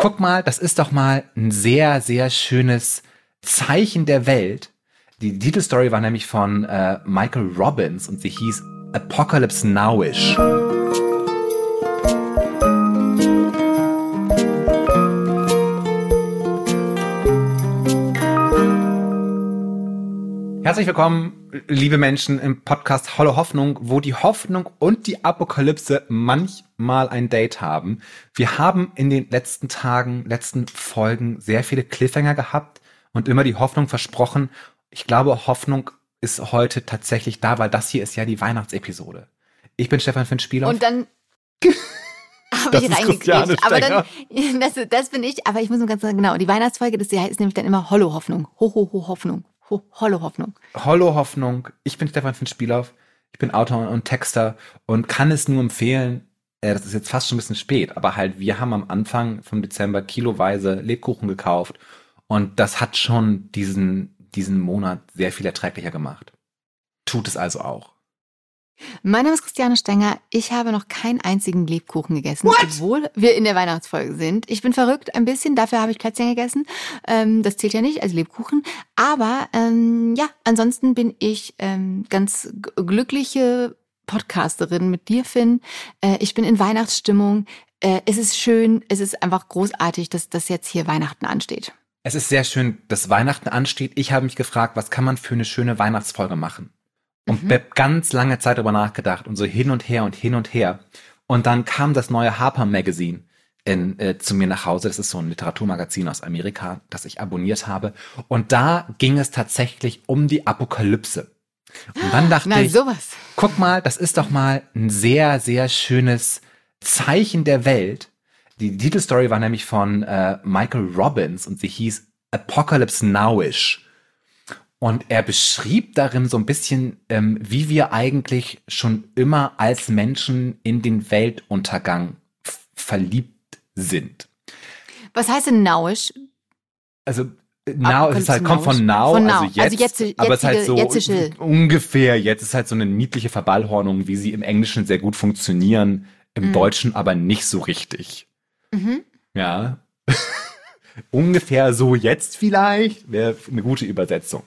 [0.00, 3.02] Guck mal, das ist doch mal ein sehr, sehr schönes
[3.42, 4.70] Zeichen der Welt.
[5.20, 10.36] Die Titelstory war nämlich von äh, Michael Robbins und sie hieß Apocalypse Nowish.
[20.78, 27.08] Herzlich willkommen, liebe Menschen, im Podcast Holle Hoffnung, wo die Hoffnung und die Apokalypse manchmal
[27.08, 28.00] ein Date haben.
[28.32, 32.80] Wir haben in den letzten Tagen, letzten Folgen sehr viele Cliffhanger gehabt
[33.12, 34.50] und immer die Hoffnung versprochen.
[34.90, 39.26] Ich glaube, Hoffnung ist heute tatsächlich da, weil das hier ist ja die Weihnachtsepisode.
[39.74, 40.68] Ich bin Stefan Finn Spieler.
[40.68, 41.08] Und dann
[42.54, 43.64] habe ich reingekriegt.
[43.64, 44.04] Aber dann,
[44.60, 47.40] das, das bin ich, aber ich muss nur ganz sagen, genau, die Weihnachtsfolge, das ist
[47.40, 48.46] nämlich dann immer Hollow Hoffnung.
[48.60, 49.44] Ho, ho, ho, Hoffnung.
[49.70, 50.54] Hollow Hoffnung.
[50.74, 51.68] Hollow Hoffnung.
[51.84, 52.94] Ich bin Stefan von Spielauf.
[53.32, 56.26] Ich bin Autor und Texter und kann es nur empfehlen.
[56.60, 59.42] Äh, das ist jetzt fast schon ein bisschen spät, aber halt, wir haben am Anfang
[59.42, 61.78] vom Dezember kiloweise Lebkuchen gekauft
[62.26, 66.32] und das hat schon diesen, diesen Monat sehr viel erträglicher gemacht.
[67.04, 67.94] Tut es also auch.
[69.02, 70.18] Mein Name ist Christiane Stenger.
[70.30, 72.58] Ich habe noch keinen einzigen Lebkuchen gegessen, What?
[72.62, 74.50] obwohl wir in der Weihnachtsfolge sind.
[74.50, 76.66] Ich bin verrückt ein bisschen, dafür habe ich Plätzchen gegessen.
[77.06, 78.62] Ähm, das zählt ja nicht als Lebkuchen.
[78.96, 85.60] Aber ähm, ja, ansonsten bin ich ähm, ganz glückliche Podcasterin mit dir, Finn.
[86.00, 87.46] Äh, ich bin in Weihnachtsstimmung.
[87.80, 91.72] Äh, es ist schön, es ist einfach großartig, dass das jetzt hier Weihnachten ansteht.
[92.02, 93.92] Es ist sehr schön, dass Weihnachten ansteht.
[93.96, 96.72] Ich habe mich gefragt, was kann man für eine schöne Weihnachtsfolge machen?
[97.28, 97.60] Und mhm.
[97.74, 100.80] ganz lange Zeit darüber nachgedacht und so hin und her und hin und her.
[101.26, 103.20] Und dann kam das neue Harper Magazine
[103.64, 104.88] in, äh, zu mir nach Hause.
[104.88, 107.92] Das ist so ein Literaturmagazin aus Amerika, das ich abonniert habe.
[108.28, 111.30] Und da ging es tatsächlich um die Apokalypse.
[111.94, 113.10] Und dann dachte Na, ich, sowas.
[113.36, 116.40] guck mal, das ist doch mal ein sehr, sehr schönes
[116.80, 118.08] Zeichen der Welt.
[118.58, 123.87] Die Titelstory war nämlich von äh, Michael Robbins und sie hieß Apocalypse Nowish.
[124.80, 130.60] Und er beschrieb darin so ein bisschen, ähm, wie wir eigentlich schon immer als Menschen
[130.62, 132.16] in den Weltuntergang
[132.74, 134.28] verliebt sind.
[135.14, 136.12] Was heißt denn nauisch?
[137.04, 137.26] Also
[137.76, 139.42] Now, es halt, kommt von now, von now.
[139.42, 141.30] also jetzt, also jetzt aber es ist halt so jetzige.
[141.38, 146.06] ungefähr, jetzt ist halt so eine niedliche Verballhornung, wie sie im Englischen sehr gut funktionieren,
[146.34, 146.52] im mhm.
[146.52, 148.26] Deutschen aber nicht so richtig.
[148.72, 149.02] Mhm.
[149.34, 149.78] Ja.
[151.10, 154.44] ungefähr so jetzt vielleicht, wäre eine gute Übersetzung.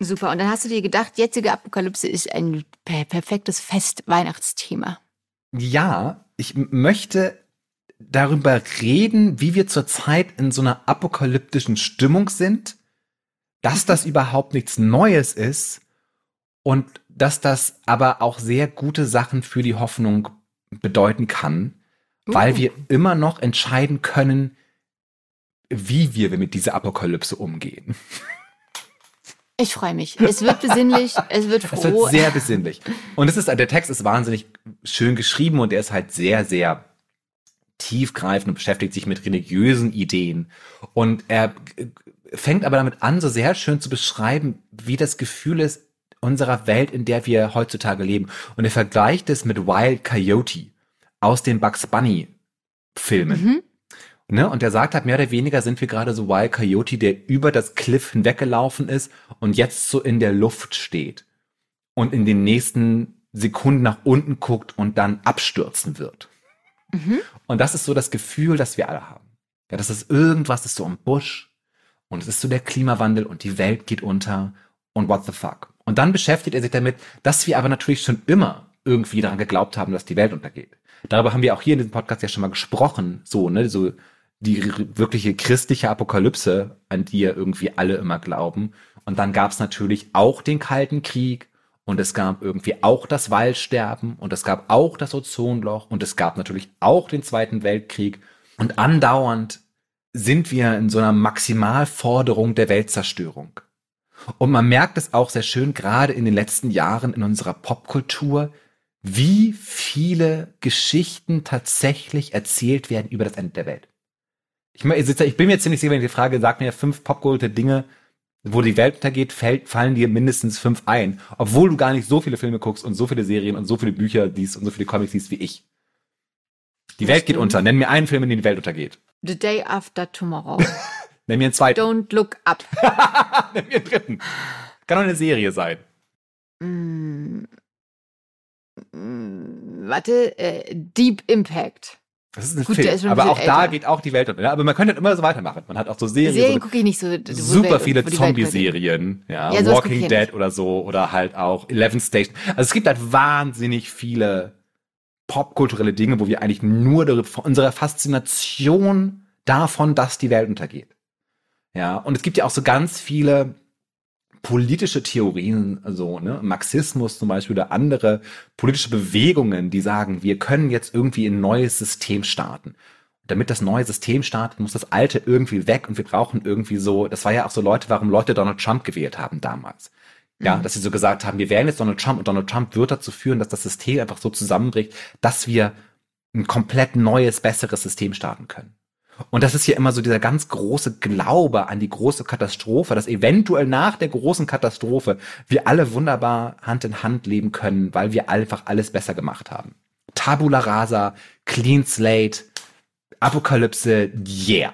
[0.00, 0.30] Super.
[0.30, 4.98] Und dann hast du dir gedacht, jetzige Apokalypse ist ein per perfektes Fest-Weihnachtsthema.
[5.52, 7.38] Ja, ich möchte
[7.98, 12.76] darüber reden, wie wir zurzeit in so einer apokalyptischen Stimmung sind,
[13.62, 15.80] dass das überhaupt nichts Neues ist
[16.62, 20.28] und dass das aber auch sehr gute Sachen für die Hoffnung
[20.70, 21.74] bedeuten kann,
[22.28, 22.34] uh.
[22.34, 24.56] weil wir immer noch entscheiden können,
[25.70, 27.94] wie wir mit dieser Apokalypse umgehen.
[29.56, 30.20] Ich freue mich.
[30.20, 31.76] Es wird besinnlich, es wird froh.
[31.76, 32.80] Es wird sehr besinnlich.
[33.14, 34.46] Und es ist, der Text ist wahnsinnig
[34.82, 36.84] schön geschrieben und er ist halt sehr, sehr
[37.78, 40.50] tiefgreifend und beschäftigt sich mit religiösen Ideen.
[40.92, 41.54] Und er
[42.32, 45.82] fängt aber damit an, so sehr schön zu beschreiben, wie das Gefühl ist
[46.20, 48.30] unserer Welt, in der wir heutzutage leben.
[48.56, 50.66] Und er vergleicht es mit Wild Coyote
[51.20, 52.28] aus den Bugs Bunny
[52.96, 53.44] Filmen.
[53.44, 53.62] Mhm.
[54.28, 54.48] Ne?
[54.48, 57.52] Und er sagt halt, mehr oder weniger sind wir gerade so Wild Coyote, der über
[57.52, 61.26] das Cliff hinweggelaufen ist und jetzt so in der Luft steht
[61.94, 66.28] und in den nächsten Sekunden nach unten guckt und dann abstürzen wird.
[66.92, 67.20] Mhm.
[67.46, 69.24] Und das ist so das Gefühl, das wir alle haben.
[69.70, 71.52] Ja, das ist irgendwas ist so im Busch
[72.08, 74.54] und es ist so der Klimawandel und die Welt geht unter
[74.92, 75.74] und what the fuck.
[75.84, 79.76] Und dann beschäftigt er sich damit, dass wir aber natürlich schon immer irgendwie daran geglaubt
[79.76, 80.76] haben, dass die Welt untergeht.
[81.08, 83.92] Darüber haben wir auch hier in diesem Podcast ja schon mal gesprochen, so, ne, so
[84.44, 88.72] die wirkliche christliche Apokalypse, an die ja irgendwie alle immer glauben.
[89.04, 91.48] Und dann gab es natürlich auch den Kalten Krieg
[91.84, 96.16] und es gab irgendwie auch das Waldsterben und es gab auch das Ozonloch und es
[96.16, 98.20] gab natürlich auch den Zweiten Weltkrieg.
[98.56, 99.60] Und andauernd
[100.12, 103.60] sind wir in so einer Maximalforderung der Weltzerstörung.
[104.38, 108.52] Und man merkt es auch sehr schön, gerade in den letzten Jahren in unserer Popkultur,
[109.02, 113.88] wie viele Geschichten tatsächlich erzählt werden über das Ende der Welt.
[114.74, 117.84] Ich, ich bin mir ziemlich sicher, wenn ich die Frage, sag mir fünf popgeholte Dinge,
[118.42, 121.20] wo die Welt untergeht, fällt, fallen dir mindestens fünf ein.
[121.38, 123.92] Obwohl du gar nicht so viele Filme guckst und so viele Serien und so viele
[123.92, 125.64] Bücher liest und so viele Comics liest wie ich.
[127.00, 127.62] Die Welt geht unter.
[127.62, 128.98] Nenn mir einen Film, in dem die Welt untergeht.
[129.22, 130.58] The Day After Tomorrow.
[131.26, 131.80] Nenn mir einen zweiten.
[131.80, 132.64] Don't Look Up.
[133.54, 134.18] Nenn mir einen dritten.
[134.86, 135.78] Kann auch eine Serie sein.
[136.60, 137.44] Mm.
[138.92, 139.88] Mm.
[139.88, 141.98] Warte, äh, Deep Impact.
[142.34, 142.88] Das ist ein Gut, Film.
[142.88, 143.70] ist aber auch bisschen da älter.
[143.72, 144.50] geht auch die Welt unter.
[144.50, 145.62] Aber man könnte immer so weitermachen.
[145.68, 147.16] Man hat auch so Serien, Serien so gucke ich nicht so.
[147.30, 148.04] super Welt- viele.
[148.04, 150.34] Zombie-Serien, ja, Ja, Walking Dead nicht.
[150.34, 152.34] oder so, oder halt auch Eleven Station.
[152.48, 154.52] Also es gibt halt wahnsinnig viele
[155.26, 160.88] popkulturelle Dinge, wo wir eigentlich nur darüber, von unserer Faszination davon, dass die Welt untergeht.
[161.74, 163.54] Ja, und es gibt ja auch so ganz viele
[164.44, 168.20] politische Theorien, also ne, Marxismus zum Beispiel oder andere
[168.56, 172.76] politische Bewegungen, die sagen, wir können jetzt irgendwie ein neues System starten.
[173.26, 177.08] Damit das neue System startet, muss das alte irgendwie weg und wir brauchen irgendwie so,
[177.08, 179.90] das war ja auch so Leute, warum Leute Donald Trump gewählt haben damals.
[180.42, 180.62] Ja, Mhm.
[180.62, 183.10] dass sie so gesagt haben, wir wählen jetzt Donald Trump und Donald Trump wird dazu
[183.12, 185.72] führen, dass das System einfach so zusammenbricht, dass wir
[186.34, 188.74] ein komplett neues, besseres System starten können.
[189.30, 193.06] Und das ist ja immer so dieser ganz große Glaube an die große Katastrophe, dass
[193.06, 198.28] eventuell nach der großen Katastrophe wir alle wunderbar Hand in Hand leben können, weil wir
[198.28, 199.74] einfach alles besser gemacht haben.
[200.14, 201.14] Tabula rasa,
[201.44, 202.44] clean slate,
[203.20, 204.72] Apokalypse, yeah.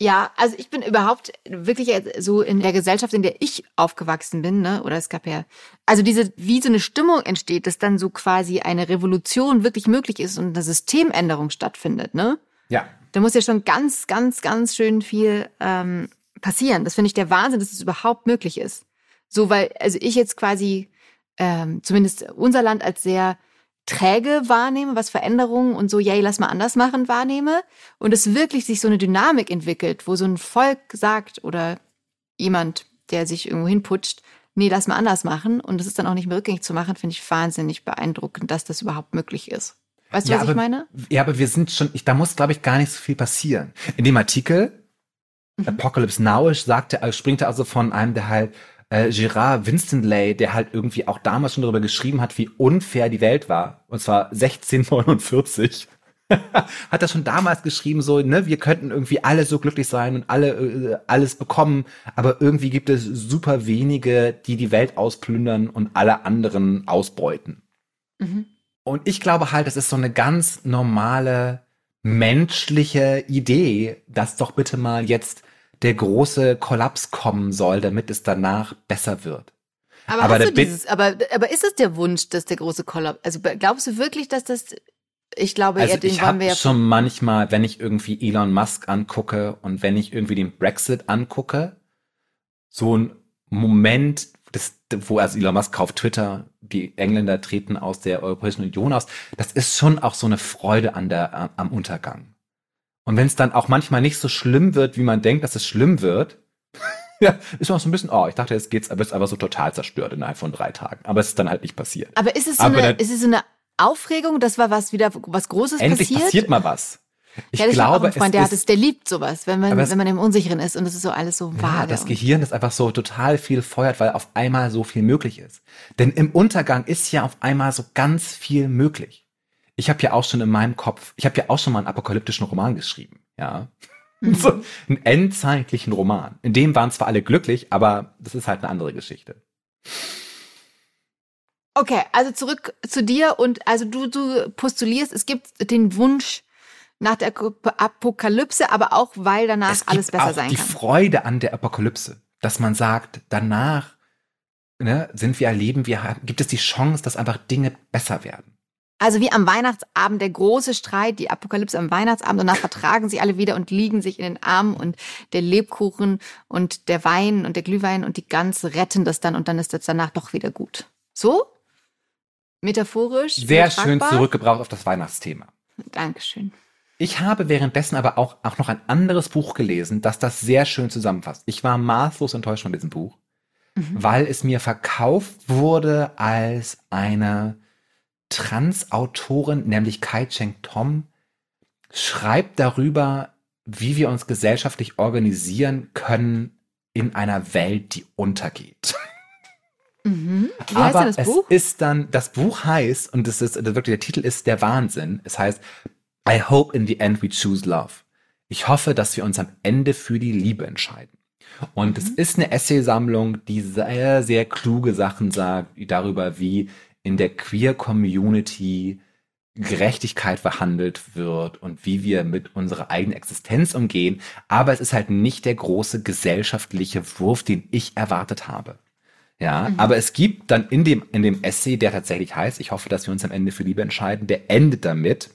[0.00, 1.90] Ja, also ich bin überhaupt wirklich
[2.20, 4.84] so in der Gesellschaft, in der ich aufgewachsen bin, ne?
[4.84, 5.44] Oder es gab ja,
[5.86, 10.20] also diese, wie so eine Stimmung entsteht, dass dann so quasi eine Revolution wirklich möglich
[10.20, 12.38] ist und eine Systemänderung stattfindet, ne?
[12.68, 12.88] Ja.
[13.12, 16.08] Da muss ja schon ganz, ganz, ganz schön viel ähm,
[16.40, 16.84] passieren.
[16.84, 18.84] Das finde ich der Wahnsinn, dass es überhaupt möglich ist.
[19.28, 20.88] So, weil, also ich jetzt quasi
[21.36, 23.38] ähm, zumindest unser Land als sehr
[23.86, 27.62] träge wahrnehme, was Veränderungen und so, yay, lass mal anders machen, wahrnehme.
[27.98, 31.80] Und es wirklich sich so eine Dynamik entwickelt, wo so ein Volk sagt oder
[32.36, 34.22] jemand, der sich irgendwo hinputscht,
[34.54, 35.60] nee, lass mal anders machen.
[35.60, 38.64] Und das ist dann auch nicht mehr rückgängig zu machen, finde ich wahnsinnig beeindruckend, dass
[38.64, 39.76] das überhaupt möglich ist.
[40.10, 40.86] Weißt du, was aber, ich meine?
[41.10, 43.72] Ja, aber wir sind schon, ich, da muss, glaube ich, gar nicht so viel passieren.
[43.96, 44.78] In dem Artikel,
[45.58, 45.68] Mhm.
[45.68, 48.54] Apocalypse Nowish, sagte, er springt er also von einem, der halt
[48.90, 53.20] äh, Gerard Winstanley, der halt irgendwie auch damals schon darüber geschrieben hat, wie unfair die
[53.20, 53.84] Welt war.
[53.88, 55.88] Und zwar 1649.
[56.90, 60.24] hat er schon damals geschrieben, so, ne, wir könnten irgendwie alle so glücklich sein und
[60.28, 65.90] alle äh, alles bekommen, aber irgendwie gibt es super wenige, die die Welt ausplündern und
[65.94, 67.62] alle anderen ausbeuten.
[68.18, 68.44] Mhm.
[68.88, 71.62] Und ich glaube halt, das ist so eine ganz normale
[72.02, 75.42] menschliche Idee, dass doch bitte mal jetzt
[75.82, 79.52] der große Kollaps kommen soll, damit es danach besser wird.
[80.06, 83.86] Aber, Aber dieses, aber, aber ist es der Wunsch, dass der große Kollaps, also glaubst
[83.86, 84.74] du wirklich, dass das,
[85.36, 88.26] ich glaube, Also ja, den ich wollen wir habe ja schon manchmal, wenn ich irgendwie
[88.26, 91.76] Elon Musk angucke und wenn ich irgendwie den Brexit angucke,
[92.70, 93.16] so ein
[93.50, 94.74] Moment, das,
[95.06, 99.06] wo also Elon Musk kauft Twitter, die Engländer treten aus der Europäischen Union aus,
[99.36, 102.34] das ist schon auch so eine Freude an der, am Untergang.
[103.04, 105.66] Und wenn es dann auch manchmal nicht so schlimm wird, wie man denkt, dass es
[105.66, 106.38] schlimm wird,
[107.20, 109.12] ja, ist man auch so ein bisschen, oh, ich dachte, jetzt geht's, aber es ist
[109.14, 111.00] einfach so total zerstört innerhalb von drei Tagen.
[111.04, 112.10] Aber es ist dann halt nicht passiert.
[112.16, 113.40] Aber ist es so, Aber eine, dann- ist es so eine
[113.78, 116.22] Aufregung, dass war was wieder was Großes Endlich passiert?
[116.22, 117.00] passiert mal was.
[117.50, 119.46] Ich ja, ich auch glaube, einen Freund, der es hat ist es, der liebt sowas,
[119.46, 121.62] wenn man, es- wenn man im Unsicheren ist und es ist so alles so Ja,
[121.62, 121.86] vage.
[121.88, 125.38] das und- Gehirn ist einfach so total viel feuert, weil auf einmal so viel möglich
[125.38, 125.62] ist.
[125.98, 129.26] Denn im Untergang ist ja auf einmal so ganz viel möglich.
[129.76, 131.88] Ich habe ja auch schon in meinem Kopf, ich habe ja auch schon mal einen
[131.88, 133.68] apokalyptischen Roman geschrieben, ja.
[134.20, 134.34] Mhm.
[134.34, 136.38] So einen endzeitlichen Roman.
[136.42, 139.36] In dem waren zwar alle glücklich, aber das ist halt eine andere Geschichte.
[141.74, 146.42] Okay, also zurück zu dir und also du, du postulierst, es gibt den Wunsch
[146.98, 147.32] nach der
[147.76, 150.66] Apokalypse, aber auch weil danach es gibt alles besser auch sein die kann.
[150.66, 153.96] Freude an der Apokalypse, dass man sagt, danach
[154.78, 158.54] ne, sind wir erleben, wir haben, gibt es die Chance, dass einfach Dinge besser werden.
[159.00, 163.38] Also wie am Weihnachtsabend der große Streit, die Apokalypse am Weihnachtsabend, danach vertragen sie alle
[163.38, 164.96] wieder und liegen sich in den Armen und
[165.32, 166.18] der Lebkuchen
[166.48, 169.72] und der Wein und der Glühwein und die Gans retten das dann und dann ist
[169.72, 170.90] das danach doch wieder gut.
[171.14, 171.46] So?
[172.60, 173.36] Metaphorisch?
[173.36, 174.10] Sehr schön übertragbar?
[174.10, 175.46] zurückgebraucht auf das Weihnachtsthema.
[175.92, 176.52] Dankeschön.
[176.98, 180.90] Ich habe währenddessen aber auch, auch noch ein anderes Buch gelesen, das das sehr schön
[180.90, 181.44] zusammenfasst.
[181.46, 183.16] Ich war maßlos enttäuscht von diesem Buch,
[183.76, 184.02] Mhm.
[184.02, 187.58] weil es mir verkauft wurde als eine
[188.30, 191.04] Trans-Autorin, nämlich Kai Cheng Tom,
[191.92, 196.58] schreibt darüber, wie wir uns gesellschaftlich organisieren können
[196.92, 198.96] in einer Welt, die untergeht.
[200.04, 200.50] Mhm.
[200.74, 201.48] Aber es Buch?
[201.48, 205.20] ist dann, das Buch heißt, und das ist wirklich, der Titel ist der Wahnsinn.
[205.24, 205.60] Es heißt,
[206.28, 208.04] I hope in the end we choose love.
[208.48, 211.16] Ich hoffe, dass wir uns am Ende für die Liebe entscheiden.
[211.74, 216.68] Und es ist eine Essaysammlung, die sehr, sehr kluge Sachen sagt darüber, wie
[217.02, 219.00] in der Queer Community
[219.54, 224.20] Gerechtigkeit verhandelt wird und wie wir mit unserer eigenen Existenz umgehen.
[224.46, 228.78] Aber es ist halt nicht der große gesellschaftliche Wurf, den ich erwartet habe.
[229.40, 232.88] Ja, aber es gibt dann in dem, in dem Essay, der tatsächlich heißt, ich hoffe,
[232.88, 235.30] dass wir uns am Ende für Liebe entscheiden, der endet damit,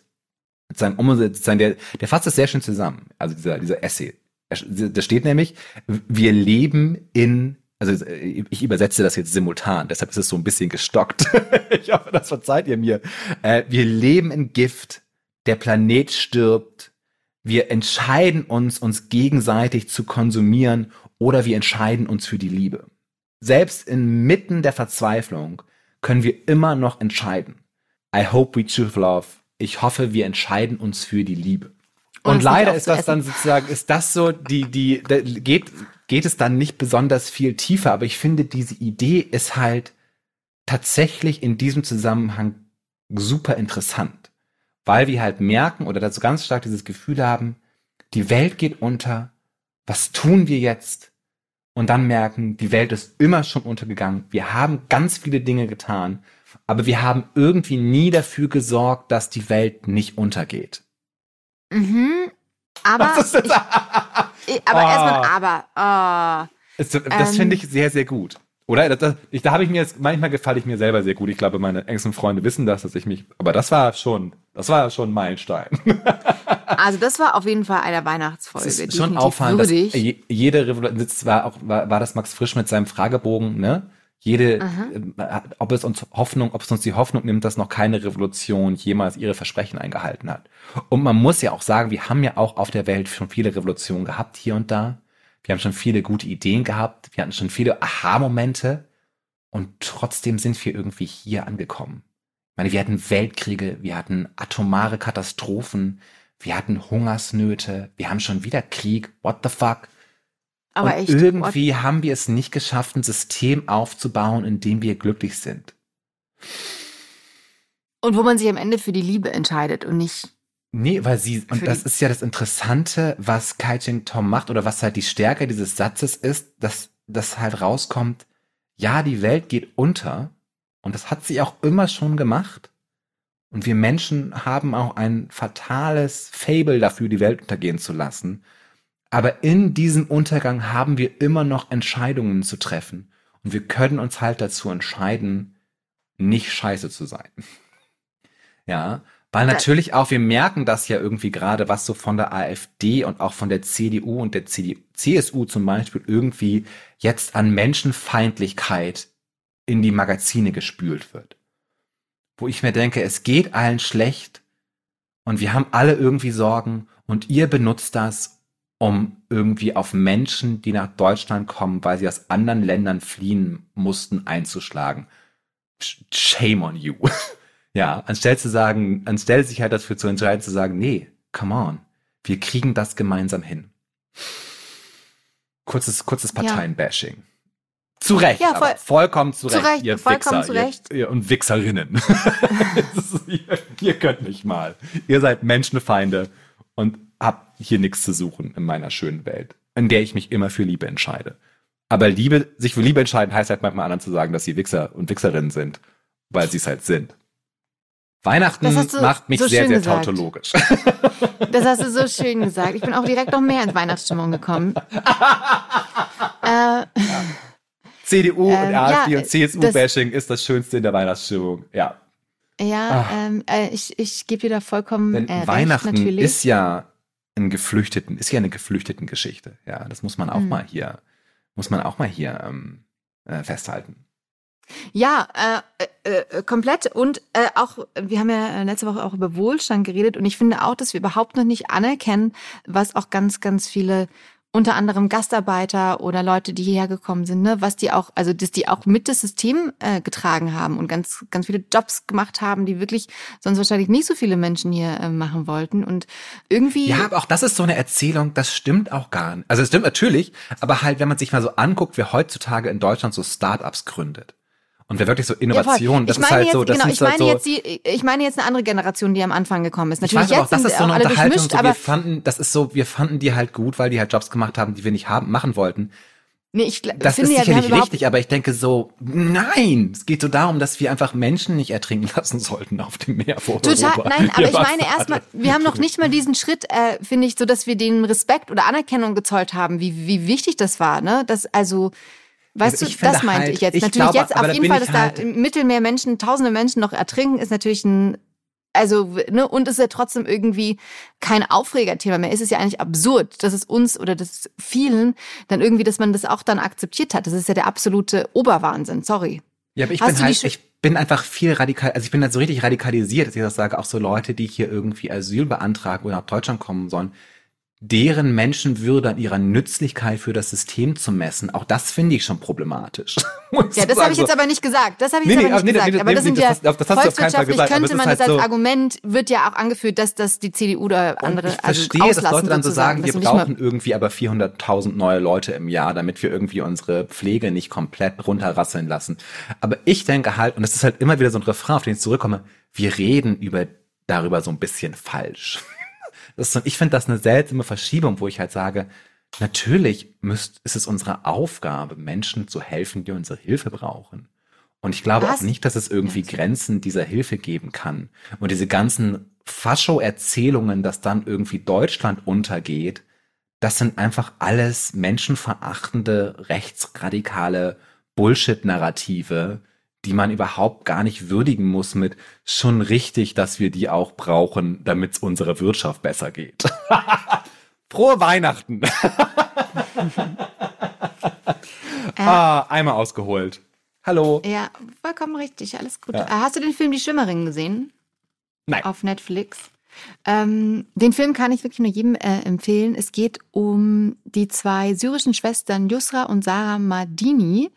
[0.74, 3.08] sozusagen, um sozusagen, der, der fasst es sehr schön zusammen.
[3.18, 4.14] Also dieser, dieser Essay.
[4.50, 5.56] Da steht nämlich,
[5.88, 10.70] wir leben in, also ich übersetze das jetzt simultan, deshalb ist es so ein bisschen
[10.70, 11.26] gestockt.
[11.72, 13.02] ich hoffe, das verzeiht ihr mir.
[13.42, 15.02] Äh, wir leben in Gift,
[15.48, 16.92] der Planet stirbt,
[17.44, 22.86] wir entscheiden uns, uns gegenseitig zu konsumieren oder wir entscheiden uns für die Liebe.
[23.42, 25.62] Selbst inmitten der Verzweiflung
[26.02, 27.64] können wir immer noch entscheiden.
[28.16, 29.43] I hope we choose love.
[29.64, 31.72] Ich hoffe, wir entscheiden uns für die Liebe.
[32.24, 35.72] Und, Und leider ist das dann sozusagen, ist das so, die, die, geht,
[36.08, 39.94] geht es dann nicht besonders viel tiefer, aber ich finde, diese Idee ist halt
[40.66, 42.56] tatsächlich in diesem Zusammenhang
[43.10, 44.24] super interessant
[44.86, 47.56] weil wir halt merken oder dazu ganz stark dieses Gefühl haben,
[48.14, 49.32] die Welt geht unter,
[49.86, 51.12] was tun wir jetzt?
[51.74, 56.24] Und dann merken, die Welt ist immer schon untergegangen, wir haben ganz viele Dinge getan,
[56.68, 60.84] aber wir haben irgendwie nie dafür gesorgt, dass die Welt nicht untergeht.
[61.72, 62.32] Mhm.
[62.84, 63.14] Aber,
[64.46, 64.90] ich, aber oh.
[64.90, 65.66] erstmal aber.
[65.76, 66.50] Oh.
[66.78, 68.38] Das, das ähm, finde ich sehr, sehr gut.
[68.66, 68.90] Oder?
[68.90, 71.30] Das, das, ich, da habe ich mir jetzt, manchmal gefalle ich mir selber sehr gut.
[71.30, 74.70] Ich glaube, meine engsten Freunde wissen das, dass ich mich, aber das war schon, das
[74.70, 75.68] war schon ein Meilenstein.
[76.66, 78.68] also das war auf jeden Fall eine Weihnachtsfolge.
[78.68, 82.56] Es ist schon auffallend, dass jede Revolution, das war auch, war, war das Max Frisch
[82.56, 83.90] mit seinem Fragebogen, ne?
[84.26, 84.60] Jede,
[85.18, 88.76] äh, ob es uns Hoffnung, ob es uns die Hoffnung nimmt, dass noch keine Revolution
[88.76, 90.50] jemals ihre Versprechen eingehalten hat.
[90.88, 93.54] Und man muss ja auch sagen, wir haben ja auch auf der Welt schon viele
[93.54, 95.02] Revolutionen gehabt, hier und da.
[95.44, 97.10] Wir haben schon viele gute Ideen gehabt.
[97.12, 98.88] Wir hatten schon viele Aha-Momente.
[99.50, 102.04] Und trotzdem sind wir irgendwie hier angekommen.
[102.52, 106.00] Ich meine, wir hatten Weltkriege, wir hatten atomare Katastrophen,
[106.40, 109.12] wir hatten Hungersnöte, wir haben schon wieder Krieg.
[109.22, 109.90] What the fuck?
[110.74, 111.84] Aber Und irgendwie what?
[111.84, 115.76] haben wir es nicht geschafft, ein System aufzubauen, in dem wir glücklich sind.
[118.02, 120.34] Und wo man sich am Ende für die Liebe entscheidet und nicht
[120.76, 124.66] Nee, weil sie, und das ist ja das Interessante, was Kai Ching Tom macht oder
[124.66, 128.26] was halt die Stärke dieses Satzes ist, dass das halt rauskommt,
[128.76, 130.32] ja, die Welt geht unter
[130.82, 132.72] und das hat sie auch immer schon gemacht.
[133.52, 138.44] Und wir Menschen haben auch ein fatales Fable dafür, die Welt untergehen zu lassen.
[139.14, 143.12] Aber in diesem Untergang haben wir immer noch Entscheidungen zu treffen.
[143.44, 145.60] Und wir können uns halt dazu entscheiden,
[146.18, 147.30] nicht scheiße zu sein.
[148.66, 149.04] Ja,
[149.34, 153.20] weil natürlich auch, wir merken das ja irgendwie gerade, was so von der AfD und
[153.20, 156.64] auch von der CDU und der CSU zum Beispiel irgendwie
[156.98, 159.10] jetzt an Menschenfeindlichkeit
[159.66, 161.36] in die Magazine gespült wird.
[162.38, 164.44] Wo ich mir denke, es geht allen schlecht
[165.26, 168.43] und wir haben alle irgendwie Sorgen und ihr benutzt das,
[168.84, 174.28] um irgendwie auf Menschen, die nach Deutschland kommen, weil sie aus anderen Ländern fliehen mussten,
[174.28, 175.08] einzuschlagen.
[176.14, 176.96] Shame on you.
[177.76, 181.80] Ja, anstelle zu sagen, anstelle sich halt dafür zu entscheiden, zu sagen, nee, come on,
[182.24, 183.72] wir kriegen das gemeinsam hin.
[185.66, 187.16] Kurzes, kurzes Parteienbashing.
[187.16, 187.24] Ja.
[188.00, 190.92] Zu Recht, ja, voll, vollkommen zu Recht, zu Recht ihr vollkommen Wichser, zu Recht.
[190.92, 191.96] Ihr, ihr und Wichserinnen.
[192.96, 194.76] ist, ihr, ihr könnt nicht mal.
[195.08, 196.30] Ihr seid Menschenfeinde
[196.76, 200.50] und habt hier nichts zu suchen in meiner schönen Welt, in der ich mich immer
[200.50, 201.38] für Liebe entscheide.
[201.90, 204.96] Aber Liebe, sich für Liebe entscheiden heißt halt manchmal anderen zu sagen, dass sie Wichser
[204.96, 205.80] und Wichserinnen sind,
[206.30, 207.16] weil sie es halt sind.
[208.24, 210.06] Weihnachten macht mich so sehr, sehr gesagt.
[210.06, 210.54] tautologisch.
[211.52, 212.74] Das hast du so schön gesagt.
[212.74, 214.74] Ich bin auch direkt noch mehr in Weihnachtsstimmung gekommen.
[216.42, 216.86] äh,
[218.04, 221.66] CDU ähm, und AfD ja, und CSU-Bashing ist das Schönste in der Weihnachtsstimmung.
[221.74, 222.00] Ja.
[222.60, 226.26] Ja, ähm, äh, ich, ich gebe dir da vollkommen Denn äh, Weihnachten recht, natürlich.
[226.26, 226.86] ist ja
[227.36, 229.58] ein Geflüchteten, ist ja eine geflüchteten Geschichte.
[229.66, 230.50] Ja, das muss man auch mhm.
[230.50, 231.02] mal hier,
[231.56, 232.86] muss man auch mal hier ähm,
[233.26, 234.06] äh, festhalten.
[234.94, 236.88] Ja, äh, äh, äh, komplett.
[236.88, 240.64] Und äh, auch, wir haben ja letzte Woche auch über Wohlstand geredet und ich finde
[240.64, 242.34] auch, dass wir überhaupt noch nicht anerkennen,
[242.66, 244.08] was auch ganz, ganz viele
[244.56, 248.52] unter anderem Gastarbeiter oder Leute, die hierher gekommen sind, ne, was die auch, also dass
[248.52, 252.68] die auch mit das System äh, getragen haben und ganz, ganz viele Jobs gemacht haben,
[252.68, 253.08] die wirklich
[253.40, 255.84] sonst wahrscheinlich nicht so viele Menschen hier äh, machen wollten.
[255.84, 256.06] Und
[256.50, 256.88] irgendwie.
[256.88, 259.50] Ja, aber auch das ist so eine Erzählung, das stimmt auch gar nicht.
[259.50, 262.80] Also es stimmt natürlich, aber halt, wenn man sich mal so anguckt, wer heutzutage in
[262.80, 264.36] Deutschland so Startups gründet
[264.88, 267.02] und wer wirklich so Innovation, ja, das ist halt jetzt, so, das genau, ist ich
[267.02, 269.92] meine halt so, jetzt die, ich meine jetzt eine andere Generation, die am Anfang gekommen
[269.92, 270.02] ist.
[270.02, 272.74] Natürlich ich weiß, auch, das ist so eine Unterhaltung, so, wir fanden, das ist so,
[272.76, 275.32] wir fanden die halt gut, weil die halt Jobs gemacht haben, die wir nicht haben,
[275.32, 275.92] machen wollten.
[276.56, 280.22] Nee, ich, das finde ist ja, sicherlich richtig, aber ich denke so, nein, es geht
[280.22, 283.92] so darum, dass wir einfach Menschen nicht ertrinken lassen sollten auf dem Meer vor Total,
[283.92, 284.10] Europa.
[284.10, 287.26] nein, aber ja, ich meine erstmal, wir haben noch nicht mal diesen Schritt, äh, finde
[287.26, 291.02] ich, so, dass wir denen Respekt oder Anerkennung gezollt haben, wie, wie wichtig das war,
[291.02, 291.24] ne?
[291.26, 291.90] Das, also,
[292.56, 293.76] Weißt also du, das meinte halt, ich jetzt.
[293.76, 296.80] Ich natürlich glaube, jetzt auf jeden Fall, dass halt da im Mittelmeer Menschen, tausende Menschen
[296.80, 298.18] noch ertrinken, ist natürlich ein
[298.76, 300.78] also, ne, und es ist ja trotzdem irgendwie
[301.20, 302.32] kein Aufregerthema mehr.
[302.32, 305.14] Es ist ja eigentlich absurd, dass es uns oder das vielen
[305.48, 307.28] dann irgendwie, dass man das auch dann akzeptiert hat.
[307.28, 309.44] Das ist ja der absolute Oberwahnsinn, sorry.
[309.76, 312.34] Ja, aber ich Hast bin halt, ich bin einfach viel radikal, also ich bin halt
[312.34, 316.06] so richtig radikalisiert, dass ich das sage, auch so Leute, die hier irgendwie Asyl beantragen
[316.06, 317.14] oder nach Deutschland kommen sollen,
[317.86, 322.40] deren Menschenwürde an ihrer Nützlichkeit für das System zu messen, auch das finde ich schon
[322.40, 323.18] problematisch.
[323.52, 325.02] ja, das habe ich jetzt aber nicht gesagt.
[325.02, 325.94] Das habe ich nee, jetzt aber nicht nee, gesagt.
[325.94, 328.38] Nee, aber das sind ja das, das, das volkswirtschaftlich gesagt, könnte man halt das als
[328.38, 332.14] so Argument wird ja auch angeführt, dass das die CDU oder andere ich also verstehe,
[332.14, 336.24] dass Leute dann so sagen, wir brauchen irgendwie aber 400.000 neue Leute im Jahr, damit
[336.24, 339.18] wir irgendwie unsere Pflege nicht komplett runterrasseln lassen.
[339.60, 341.96] Aber ich denke halt, und das ist halt immer wieder so ein Refrain, auf den
[341.96, 343.68] ich zurückkomme, wir reden über
[344.08, 345.60] darüber so ein bisschen falsch.
[346.36, 348.88] Das ist, ich finde das eine seltsame Verschiebung, wo ich halt sage,
[349.40, 354.28] natürlich müsst, ist es unsere Aufgabe, Menschen zu helfen, die unsere Hilfe brauchen.
[354.82, 355.40] Und ich glaube Was?
[355.40, 358.10] auch nicht, dass es irgendwie Grenzen dieser Hilfe geben kann.
[358.40, 363.04] Und diese ganzen Fascho-Erzählungen, dass dann irgendwie Deutschland untergeht,
[363.60, 367.78] das sind einfach alles menschenverachtende, rechtsradikale
[368.16, 369.62] Bullshit-Narrative,
[370.06, 374.84] die man überhaupt gar nicht würdigen muss mit schon richtig, dass wir die auch brauchen,
[374.84, 376.64] damit es unserer Wirtschaft besser geht.
[377.90, 378.82] Frohe Weihnachten.
[382.18, 383.62] ah, einmal ausgeholt.
[384.04, 384.42] Hallo.
[384.46, 384.70] Ja,
[385.02, 386.16] vollkommen richtig, alles gut.
[386.16, 386.28] Ja.
[386.28, 387.94] Hast du den Film Die Schwimmerin gesehen?
[388.66, 388.84] Nein.
[388.84, 389.70] Auf Netflix.
[390.26, 392.96] Ähm, den Film kann ich wirklich nur jedem äh, empfehlen.
[392.96, 397.72] Es geht um die zwei syrischen Schwestern Yusra und Sarah Madini.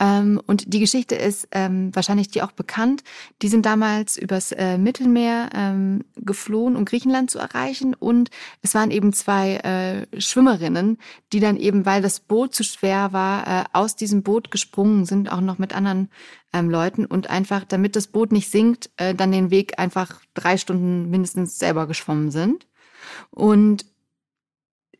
[0.00, 3.02] Ähm, und die Geschichte ist ähm, wahrscheinlich dir auch bekannt.
[3.42, 7.94] Die sind damals übers äh, Mittelmeer ähm, geflohen, um Griechenland zu erreichen.
[7.94, 8.30] Und
[8.62, 10.98] es waren eben zwei äh, Schwimmerinnen,
[11.32, 15.30] die dann eben, weil das Boot zu schwer war, äh, aus diesem Boot gesprungen sind,
[15.32, 16.08] auch noch mit anderen
[16.52, 20.56] ähm, Leuten und einfach, damit das Boot nicht sinkt, äh, dann den Weg einfach drei
[20.56, 22.66] Stunden mindestens selber geschwommen sind.
[23.30, 23.86] Und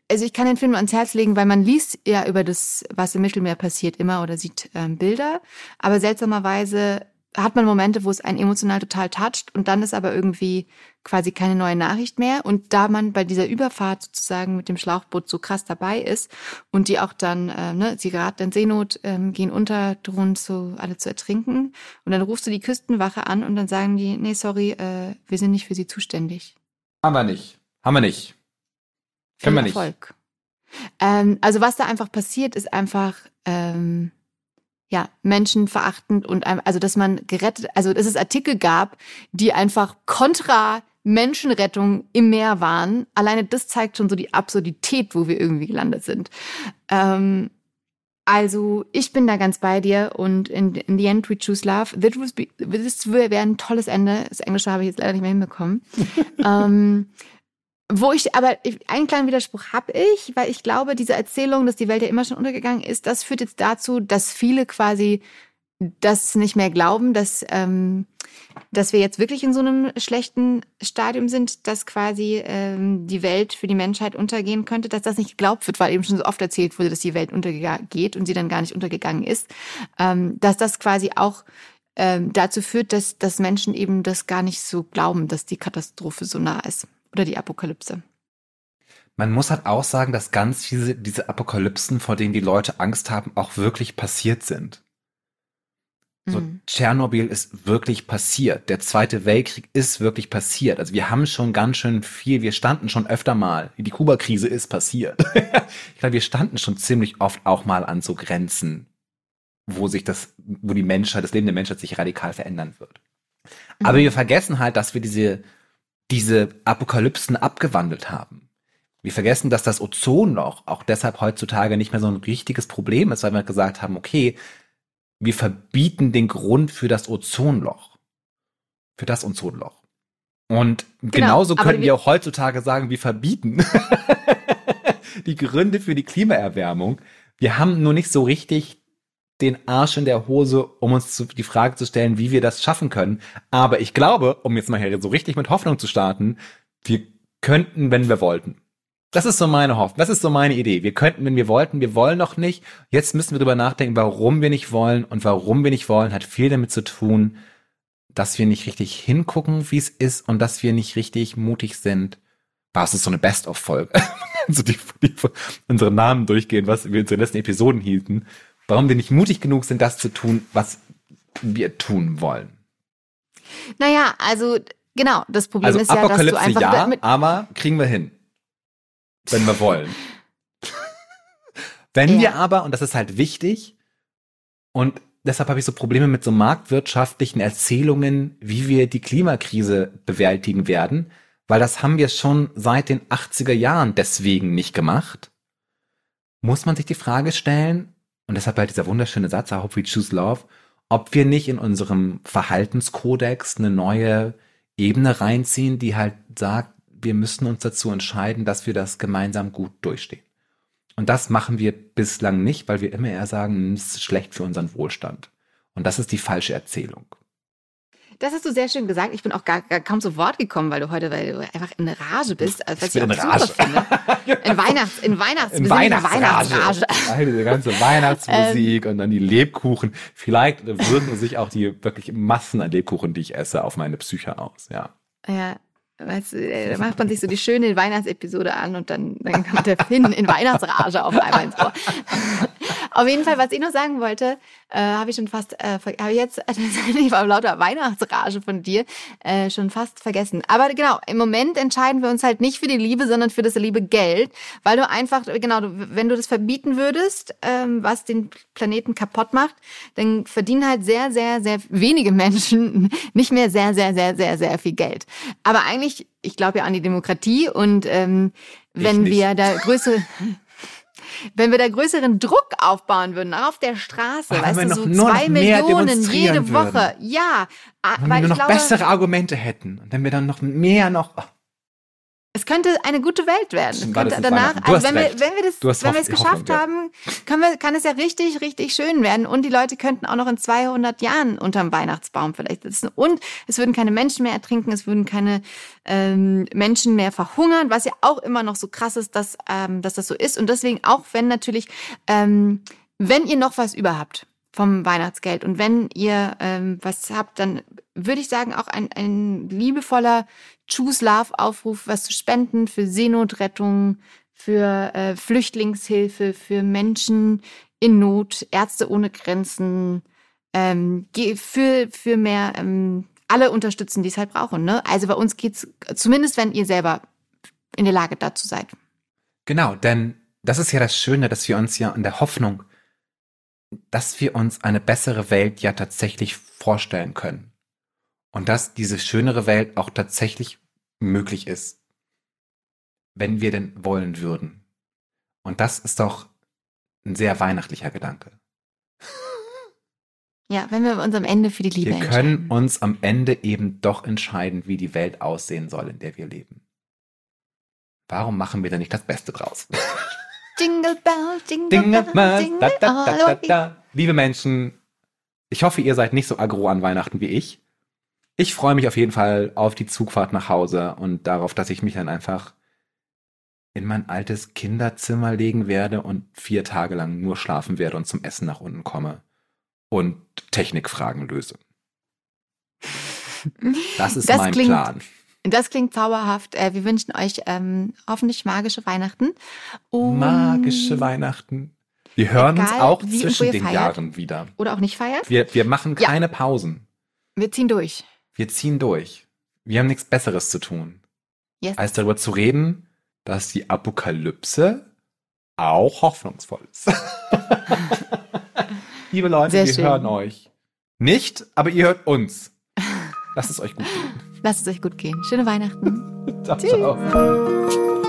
[0.09, 3.15] also ich kann den Film ans Herz legen, weil man liest ja über das, was
[3.15, 5.41] im Mittelmeer passiert, immer oder sieht ähm, Bilder.
[5.79, 10.13] Aber seltsamerweise hat man Momente, wo es einen emotional total toucht und dann ist aber
[10.13, 10.67] irgendwie
[11.03, 12.45] quasi keine neue Nachricht mehr.
[12.45, 16.31] Und da man bei dieser Überfahrt sozusagen mit dem Schlauchboot so krass dabei ist
[16.71, 20.75] und die auch dann, äh, ne, sie geraten in Seenot, ähm, gehen unter, drohen zu,
[20.77, 21.73] alle zu ertrinken.
[22.05, 25.37] Und dann rufst du die Küstenwache an und dann sagen die, nee, sorry, äh, wir
[25.37, 26.55] sind nicht für sie zuständig.
[27.03, 27.59] Haben wir nicht.
[27.83, 28.35] Haben wir nicht.
[29.41, 29.75] Können wir nicht.
[29.75, 30.15] Erfolg.
[30.99, 34.11] Ähm, also was da einfach passiert, ist einfach, ähm,
[34.89, 38.97] ja, menschenverachtend und also dass man gerettet, also dass es Artikel gab,
[39.31, 43.07] die einfach kontra Menschenrettung im Meer waren.
[43.15, 46.29] Alleine das zeigt schon so die Absurdität, wo wir irgendwie gelandet sind.
[46.89, 47.49] Ähm,
[48.25, 51.97] also ich bin da ganz bei dir und in, in the end we choose love.
[51.97, 54.25] This, be, this wäre ein tolles Ende.
[54.27, 55.81] Das Englische habe ich jetzt leider nicht mehr hinbekommen.
[56.45, 57.07] ähm,
[57.91, 61.87] wo ich aber einen kleinen Widerspruch habe ich, weil ich glaube, diese Erzählung, dass die
[61.87, 65.21] Welt ja immer schon untergegangen ist, das führt jetzt dazu, dass viele quasi
[65.79, 68.07] das nicht mehr glauben, dass, ähm,
[68.71, 73.53] dass wir jetzt wirklich in so einem schlechten Stadium sind, dass quasi ähm, die Welt
[73.53, 76.41] für die Menschheit untergehen könnte, dass das nicht geglaubt wird, weil eben schon so oft
[76.41, 79.47] erzählt wurde, dass die Welt untergeht und sie dann gar nicht untergegangen ist,
[79.99, 81.45] ähm, dass das quasi auch
[81.95, 86.25] ähm, dazu führt, dass, dass Menschen eben das gar nicht so glauben, dass die Katastrophe
[86.25, 88.03] so nah ist oder die Apokalypse.
[89.15, 93.09] Man muss halt auch sagen, dass ganz viele diese Apokalypsen, vor denen die Leute Angst
[93.09, 94.83] haben, auch wirklich passiert sind.
[96.29, 96.59] So, mhm.
[96.67, 98.69] Tschernobyl ist wirklich passiert.
[98.69, 100.77] Der Zweite Weltkrieg ist wirklich passiert.
[100.77, 104.67] Also wir haben schon ganz schön viel, wir standen schon öfter mal, die Kuba-Krise ist
[104.67, 105.23] passiert.
[105.33, 108.87] ich glaube, wir standen schon ziemlich oft auch mal an so Grenzen,
[109.67, 112.99] wo sich das, wo die Menschheit, das Leben der Menschheit sich radikal verändern wird.
[113.79, 113.85] Mhm.
[113.85, 115.43] Aber wir vergessen halt, dass wir diese
[116.11, 118.49] diese Apokalypsen abgewandelt haben.
[119.03, 123.23] Wir vergessen, dass das Ozonloch auch deshalb heutzutage nicht mehr so ein richtiges Problem ist,
[123.23, 124.35] weil wir gesagt haben, okay,
[125.19, 127.97] wir verbieten den Grund für das Ozonloch.
[128.97, 129.83] Für das Ozonloch.
[130.49, 133.63] Und genau, genauso könnten wir auch heutzutage sagen, wir verbieten
[135.25, 137.01] die Gründe für die Klimaerwärmung.
[137.37, 138.81] Wir haben nur nicht so richtig
[139.41, 142.63] den Arsch in der Hose, um uns zu, die Frage zu stellen, wie wir das
[142.63, 143.21] schaffen können.
[143.51, 146.37] Aber ich glaube, um jetzt mal hier so richtig mit Hoffnung zu starten,
[146.83, 147.01] wir
[147.41, 148.57] könnten, wenn wir wollten.
[149.11, 149.99] Das ist so meine Hoffnung.
[149.99, 150.83] Das ist so meine Idee.
[150.83, 151.79] Wir könnten, wenn wir wollten.
[151.79, 152.63] Wir wollen noch nicht.
[152.89, 155.05] Jetzt müssen wir drüber nachdenken, warum wir nicht wollen.
[155.05, 157.37] Und warum wir nicht wollen, hat viel damit zu tun,
[158.09, 162.17] dass wir nicht richtig hingucken, wie es ist und dass wir nicht richtig mutig sind.
[162.73, 163.91] Was ist so eine Best-of-Folge?
[164.47, 165.13] also die, die,
[165.67, 168.25] unsere Namen durchgehen, was wir in den letzten Episoden hielten
[168.67, 170.79] warum wir nicht mutig genug sind, das zu tun, was
[171.41, 172.49] wir tun wollen.
[173.79, 174.57] Naja, also
[174.97, 178.09] Genau, das Problem Also ist ja, dass du einfach ja, mit, aber kriegen wir hin.
[179.29, 179.93] Wenn wir wollen.
[181.93, 182.19] Wenn Ja.
[182.19, 183.77] wir aber, und das ist halt wichtig,
[184.71, 190.67] und deshalb habe ich so Probleme mit so marktwirtschaftlichen Erzählungen, wie wir die Klimakrise bewältigen
[190.67, 191.11] werden,
[191.47, 195.31] weil das haben wir schon seit den 80er Jahren deswegen nicht gemacht,
[196.41, 197.93] muss man sich die Frage stellen,
[198.27, 200.41] und deshalb halt dieser wunderschöne Satz, I hope we choose love,
[200.89, 204.33] ob wir nicht in unserem Verhaltenskodex eine neue
[204.77, 209.71] Ebene reinziehen, die halt sagt, wir müssen uns dazu entscheiden, dass wir das gemeinsam gut
[209.81, 210.23] durchstehen.
[210.95, 214.43] Und das machen wir bislang nicht, weil wir immer eher sagen, es ist schlecht für
[214.43, 215.29] unseren Wohlstand.
[215.75, 217.05] Und das ist die falsche Erzählung.
[218.19, 219.13] Das hast du sehr schön gesagt.
[219.13, 221.71] Ich bin auch gar, gar kaum zu Wort gekommen, weil du heute, weil du einfach
[221.77, 222.67] in Rage bist.
[222.67, 223.85] Also, was Ich bin ich in super finde.
[224.43, 226.85] In Weihnachts, in Weihnachts, In Weihnachtsrage.
[227.09, 229.93] All diese ganze Weihnachtsmusik und dann die Lebkuchen.
[230.13, 234.37] Vielleicht wirken sich auch die wirklich Massen an Lebkuchen, die ich esse, auf meine Psyche
[234.37, 234.67] aus.
[234.69, 234.89] Ja.
[235.27, 235.57] Ja,
[235.99, 239.45] weißt du, äh, da macht man sich so die schöne Weihnachtsepisode an und dann, dann
[239.47, 241.73] kommt der Finn in Weihnachtsrage auf einmal ins Ohr.
[242.97, 246.11] Auf jeden Fall, was ich noch sagen wollte, äh, habe ich schon fast, äh, habe
[246.11, 248.85] ich jetzt tatsächlich war lauter Weihnachtsrage von dir
[249.23, 250.41] äh, schon fast vergessen.
[250.47, 253.53] Aber genau, im Moment entscheiden wir uns halt nicht für die Liebe, sondern für das
[253.53, 254.31] liebe Geld,
[254.63, 259.55] weil du einfach, genau, wenn du das verbieten würdest, ähm, was den Planeten kaputt macht,
[259.93, 264.57] dann verdienen halt sehr, sehr, sehr wenige Menschen nicht mehr sehr, sehr, sehr, sehr, sehr
[264.57, 265.05] viel Geld.
[265.43, 265.86] Aber eigentlich,
[266.21, 268.31] ich glaube ja an die Demokratie und ähm,
[268.73, 269.97] wenn wir da größere
[271.35, 274.85] wenn wir da größeren Druck aufbauen würden, auch auf der Straße, Wenn weißt du, so
[274.85, 276.73] nur zwei Millionen jede würden.
[276.73, 277.47] Woche, ja,
[277.81, 280.41] ah, Wenn weil wir ich noch glaube, bessere Argumente hätten und wenn wir dann noch
[280.41, 281.13] mehr noch.
[282.37, 283.93] Es könnte eine gute Welt werden.
[283.93, 286.91] Könnte danach, also wenn wir, wenn wir das, wenn wir es geschafft Hoffnung, haben,
[287.25, 289.25] können wir, kann es ja richtig, richtig schön werden.
[289.25, 292.89] Und die Leute könnten auch noch in 200 Jahren unterm Weihnachtsbaum vielleicht sitzen.
[292.93, 295.41] Und es würden keine Menschen mehr ertrinken, es würden keine
[295.85, 299.95] ähm, Menschen mehr verhungern, was ja auch immer noch so krass ist, dass, ähm, dass
[299.95, 300.37] das so ist.
[300.37, 301.67] Und deswegen auch wenn natürlich,
[302.05, 302.61] ähm,
[302.99, 307.61] wenn ihr noch was über habt vom Weihnachtsgeld und wenn ihr ähm, was habt, dann
[307.97, 310.27] würde ich sagen auch ein, ein liebevoller
[310.69, 313.97] Choose Love Aufruf, was zu spenden für Seenotrettung,
[314.33, 317.41] für äh, Flüchtlingshilfe, für Menschen
[317.79, 320.03] in Not, Ärzte ohne Grenzen,
[320.53, 324.63] ähm, für, für mehr ähm, alle unterstützen, die es halt brauchen.
[324.63, 324.85] Ne?
[324.85, 327.01] Also bei uns geht's zumindest, wenn ihr selber
[327.75, 328.67] in der Lage dazu seid.
[329.45, 332.63] Genau, denn das ist ja das Schöne, dass wir uns ja in der Hoffnung,
[333.91, 337.51] dass wir uns eine bessere Welt ja tatsächlich vorstellen können.
[338.37, 340.59] Und dass diese schönere Welt auch tatsächlich
[340.99, 341.81] möglich ist,
[343.15, 344.63] wenn wir denn wollen würden.
[345.41, 346.27] Und das ist doch
[347.03, 348.31] ein sehr weihnachtlicher Gedanke.
[350.49, 352.37] Ja, wenn wir uns am Ende für die Liebe Wir entscheiden.
[352.37, 356.25] können uns am Ende eben doch entscheiden, wie die Welt aussehen soll, in der wir
[356.25, 356.61] leben.
[358.07, 359.67] Warum machen wir da nicht das Beste draus?
[360.57, 363.37] Jingle Bell, Jingle, Dinge, Bell, da, Jingle da, da, da, way.
[363.45, 363.83] da.
[363.91, 364.79] Liebe Menschen,
[365.49, 367.61] ich hoffe, ihr seid nicht so aggro an Weihnachten wie ich.
[368.37, 371.81] Ich freue mich auf jeden Fall auf die Zugfahrt nach Hause und darauf, dass ich
[371.81, 372.53] mich dann einfach
[373.73, 378.23] in mein altes Kinderzimmer legen werde und vier Tage lang nur schlafen werde und zum
[378.23, 379.21] Essen nach unten komme
[379.89, 380.21] und
[380.51, 381.55] Technikfragen löse.
[383.97, 385.01] Das ist Das mein klingt- Plan.
[385.43, 386.55] Das klingt zauberhaft.
[386.55, 389.29] Äh, Wir wünschen euch ähm, hoffentlich magische Weihnachten.
[389.89, 391.73] Und Magische Weihnachten.
[392.15, 393.73] Wir hören uns auch zwischen den feiert.
[393.73, 394.47] Jahren wieder.
[394.57, 395.29] Oder auch nicht feiert.
[395.29, 396.07] Wir, wir machen Ja.
[396.07, 396.87] keine Pausen.
[397.35, 398.03] Wir ziehen durch.
[398.37, 399.25] Wir ziehen durch.
[399.65, 401.01] Wir haben nichts Besseres zu tun,
[401.59, 401.75] Yes.
[401.79, 402.87] als darüber zu reden,
[403.25, 404.85] dass die Apokalypse
[405.57, 406.85] auch hoffnungsvoll ist.
[409.11, 409.83] Liebe Leute, Sehr wir schön.
[409.85, 410.51] hören euch.
[410.99, 412.51] Nicht, aber ihr hört uns.
[413.35, 414.39] Lasst es euch gut gehen.
[414.43, 415.19] Lasst es euch gut gehen.
[415.27, 416.43] Schöne Weihnachten.
[416.43, 416.69] Ciao, Tschüss.
[416.69, 418.03] ciao.